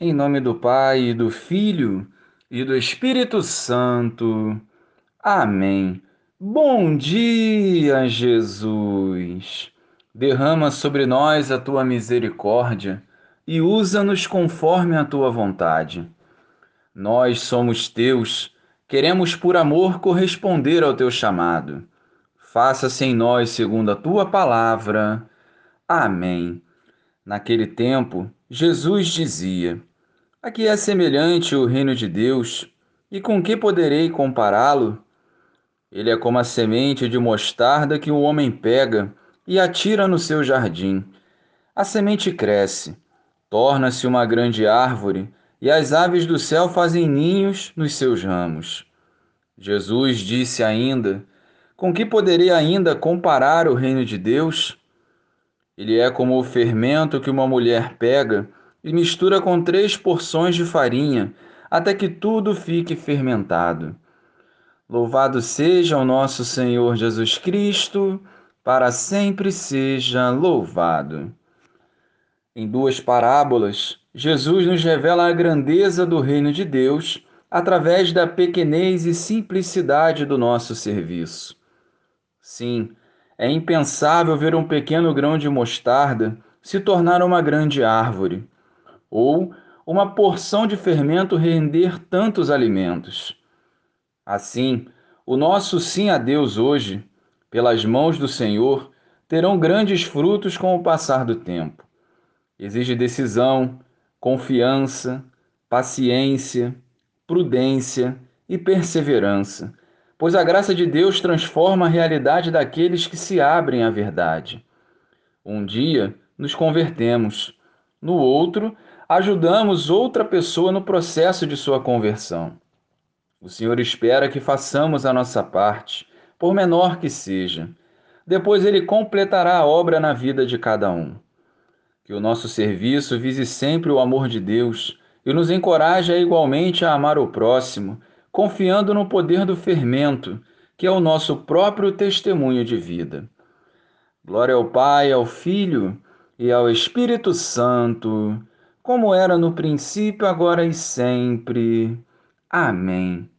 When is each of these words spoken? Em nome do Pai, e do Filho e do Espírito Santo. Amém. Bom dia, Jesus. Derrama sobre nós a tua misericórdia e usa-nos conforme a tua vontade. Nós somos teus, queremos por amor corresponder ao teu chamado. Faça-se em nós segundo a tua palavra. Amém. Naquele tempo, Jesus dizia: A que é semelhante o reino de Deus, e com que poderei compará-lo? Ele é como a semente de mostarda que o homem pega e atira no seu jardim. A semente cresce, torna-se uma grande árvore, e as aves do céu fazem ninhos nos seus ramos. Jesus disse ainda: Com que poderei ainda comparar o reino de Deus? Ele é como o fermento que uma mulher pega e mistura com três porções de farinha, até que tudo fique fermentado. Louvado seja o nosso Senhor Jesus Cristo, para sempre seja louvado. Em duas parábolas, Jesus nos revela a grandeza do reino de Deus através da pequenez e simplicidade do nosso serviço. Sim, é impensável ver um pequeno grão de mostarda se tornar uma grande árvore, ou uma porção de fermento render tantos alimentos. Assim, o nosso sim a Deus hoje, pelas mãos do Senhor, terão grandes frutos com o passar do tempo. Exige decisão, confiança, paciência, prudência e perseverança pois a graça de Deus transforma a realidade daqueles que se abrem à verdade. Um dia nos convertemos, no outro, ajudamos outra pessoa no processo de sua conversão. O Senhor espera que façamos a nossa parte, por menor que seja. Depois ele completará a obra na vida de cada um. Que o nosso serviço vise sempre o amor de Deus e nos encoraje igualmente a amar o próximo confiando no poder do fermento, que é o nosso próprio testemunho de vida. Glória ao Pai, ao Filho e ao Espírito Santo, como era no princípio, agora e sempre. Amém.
Em 0.00 0.12
nome 0.12 0.40
do 0.40 0.56
Pai, 0.56 1.00
e 1.02 1.14
do 1.14 1.30
Filho 1.30 2.04
e 2.50 2.64
do 2.64 2.76
Espírito 2.76 3.40
Santo. 3.42 4.60
Amém. 5.22 6.02
Bom 6.38 6.96
dia, 6.96 8.08
Jesus. 8.08 9.70
Derrama 10.12 10.72
sobre 10.72 11.06
nós 11.06 11.52
a 11.52 11.60
tua 11.60 11.84
misericórdia 11.84 13.04
e 13.46 13.60
usa-nos 13.60 14.26
conforme 14.26 14.96
a 14.96 15.04
tua 15.04 15.30
vontade. 15.30 16.10
Nós 16.92 17.42
somos 17.42 17.88
teus, 17.88 18.52
queremos 18.88 19.36
por 19.36 19.56
amor 19.56 20.00
corresponder 20.00 20.82
ao 20.82 20.94
teu 20.94 21.08
chamado. 21.08 21.84
Faça-se 22.52 23.04
em 23.04 23.14
nós 23.14 23.50
segundo 23.50 23.92
a 23.92 23.96
tua 23.96 24.26
palavra. 24.26 25.24
Amém. 25.86 26.63
Naquele 27.24 27.66
tempo, 27.66 28.30
Jesus 28.50 29.06
dizia: 29.06 29.80
A 30.42 30.50
que 30.50 30.66
é 30.66 30.76
semelhante 30.76 31.56
o 31.56 31.64
reino 31.64 31.94
de 31.94 32.06
Deus, 32.06 32.70
e 33.10 33.18
com 33.18 33.42
que 33.42 33.56
poderei 33.56 34.10
compará-lo? 34.10 35.02
Ele 35.90 36.10
é 36.10 36.18
como 36.18 36.38
a 36.38 36.44
semente 36.44 37.08
de 37.08 37.18
mostarda 37.18 37.98
que 37.98 38.10
o 38.10 38.20
homem 38.20 38.50
pega 38.50 39.14
e 39.46 39.58
atira 39.58 40.06
no 40.06 40.18
seu 40.18 40.44
jardim. 40.44 41.02
A 41.74 41.82
semente 41.82 42.30
cresce, 42.30 42.94
torna-se 43.48 44.06
uma 44.06 44.26
grande 44.26 44.66
árvore, 44.66 45.32
e 45.62 45.70
as 45.70 45.94
aves 45.94 46.26
do 46.26 46.38
céu 46.38 46.68
fazem 46.68 47.08
ninhos 47.08 47.72
nos 47.74 47.94
seus 47.94 48.22
ramos. 48.22 48.84
Jesus 49.56 50.18
disse 50.18 50.62
ainda: 50.62 51.24
Com 51.74 51.94
que 51.94 52.04
poderei 52.04 52.50
ainda 52.50 52.94
comparar 52.94 53.66
o 53.66 53.74
reino 53.74 54.04
de 54.04 54.18
Deus? 54.18 54.78
Ele 55.76 55.98
é 55.98 56.10
como 56.10 56.38
o 56.38 56.44
fermento 56.44 57.20
que 57.20 57.30
uma 57.30 57.46
mulher 57.46 57.96
pega 57.98 58.48
e 58.82 58.92
mistura 58.92 59.40
com 59.40 59.62
três 59.62 59.96
porções 59.96 60.54
de 60.54 60.64
farinha, 60.64 61.32
até 61.70 61.94
que 61.94 62.08
tudo 62.08 62.54
fique 62.54 62.94
fermentado. 62.94 63.96
Louvado 64.88 65.40
seja 65.40 65.96
o 65.96 66.04
nosso 66.04 66.44
Senhor 66.44 66.94
Jesus 66.94 67.38
Cristo, 67.38 68.22
para 68.62 68.92
sempre 68.92 69.50
seja 69.50 70.30
louvado. 70.30 71.34
Em 72.54 72.68
duas 72.68 73.00
parábolas, 73.00 73.98
Jesus 74.14 74.66
nos 74.66 74.84
revela 74.84 75.26
a 75.26 75.32
grandeza 75.32 76.06
do 76.06 76.20
reino 76.20 76.52
de 76.52 76.64
Deus 76.64 77.26
através 77.50 78.12
da 78.12 78.26
pequenez 78.26 79.06
e 79.06 79.14
simplicidade 79.14 80.24
do 80.24 80.38
nosso 80.38 80.74
serviço. 80.74 81.56
Sim, 82.40 82.90
é 83.36 83.50
impensável 83.50 84.36
ver 84.36 84.54
um 84.54 84.66
pequeno 84.66 85.12
grão 85.12 85.36
de 85.36 85.48
mostarda 85.48 86.36
se 86.62 86.80
tornar 86.80 87.22
uma 87.22 87.42
grande 87.42 87.82
árvore, 87.82 88.48
ou 89.10 89.54
uma 89.86 90.14
porção 90.14 90.66
de 90.66 90.76
fermento 90.76 91.36
render 91.36 91.98
tantos 91.98 92.50
alimentos. 92.50 93.36
Assim, 94.24 94.86
o 95.26 95.36
nosso 95.36 95.78
sim 95.78 96.08
a 96.08 96.16
Deus 96.16 96.56
hoje, 96.56 97.04
pelas 97.50 97.84
mãos 97.84 98.18
do 98.18 98.26
Senhor, 98.26 98.90
terão 99.28 99.58
grandes 99.58 100.02
frutos 100.02 100.56
com 100.56 100.74
o 100.74 100.82
passar 100.82 101.24
do 101.24 101.36
tempo. 101.36 101.84
Exige 102.58 102.94
decisão, 102.94 103.78
confiança, 104.18 105.24
paciência, 105.68 106.74
prudência 107.26 108.16
e 108.48 108.56
perseverança 108.56 109.74
pois 110.18 110.34
a 110.34 110.44
graça 110.44 110.74
de 110.74 110.86
Deus 110.86 111.20
transforma 111.20 111.86
a 111.86 111.88
realidade 111.88 112.50
daqueles 112.50 113.06
que 113.06 113.16
se 113.16 113.40
abrem 113.40 113.82
à 113.82 113.90
verdade. 113.90 114.64
Um 115.44 115.64
dia 115.64 116.14
nos 116.38 116.54
convertemos, 116.54 117.54
no 118.00 118.14
outro, 118.14 118.76
ajudamos 119.08 119.90
outra 119.90 120.24
pessoa 120.24 120.72
no 120.72 120.82
processo 120.82 121.46
de 121.46 121.56
sua 121.56 121.80
conversão. 121.80 122.58
O 123.40 123.48
Senhor 123.48 123.78
espera 123.78 124.28
que 124.28 124.40
façamos 124.40 125.04
a 125.04 125.12
nossa 125.12 125.42
parte, 125.42 126.06
por 126.38 126.54
menor 126.54 126.98
que 126.98 127.10
seja. 127.10 127.68
Depois 128.26 128.64
ele 128.64 128.82
completará 128.82 129.58
a 129.58 129.66
obra 129.66 130.00
na 130.00 130.14
vida 130.14 130.46
de 130.46 130.58
cada 130.58 130.90
um. 130.90 131.16
Que 132.04 132.14
o 132.14 132.20
nosso 132.20 132.48
serviço 132.48 133.18
vise 133.18 133.44
sempre 133.44 133.90
o 133.90 133.98
amor 133.98 134.28
de 134.28 134.40
Deus 134.40 134.98
e 135.26 135.32
nos 135.32 135.50
encoraje 135.50 136.14
igualmente 136.14 136.84
a 136.84 136.92
amar 136.92 137.18
o 137.18 137.28
próximo 137.28 138.00
confiando 138.34 138.92
no 138.92 139.08
poder 139.08 139.46
do 139.46 139.54
fermento, 139.54 140.40
que 140.76 140.88
é 140.88 140.90
o 140.90 140.98
nosso 140.98 141.36
próprio 141.44 141.92
testemunho 141.92 142.64
de 142.64 142.76
vida. 142.76 143.30
Glória 144.24 144.56
ao 144.56 144.64
Pai, 144.70 145.12
ao 145.12 145.24
Filho 145.24 145.96
e 146.36 146.50
ao 146.50 146.68
Espírito 146.68 147.32
Santo, 147.32 148.44
como 148.82 149.14
era 149.14 149.38
no 149.38 149.52
princípio, 149.52 150.26
agora 150.26 150.66
e 150.66 150.74
sempre. 150.74 151.96
Amém. 152.50 153.30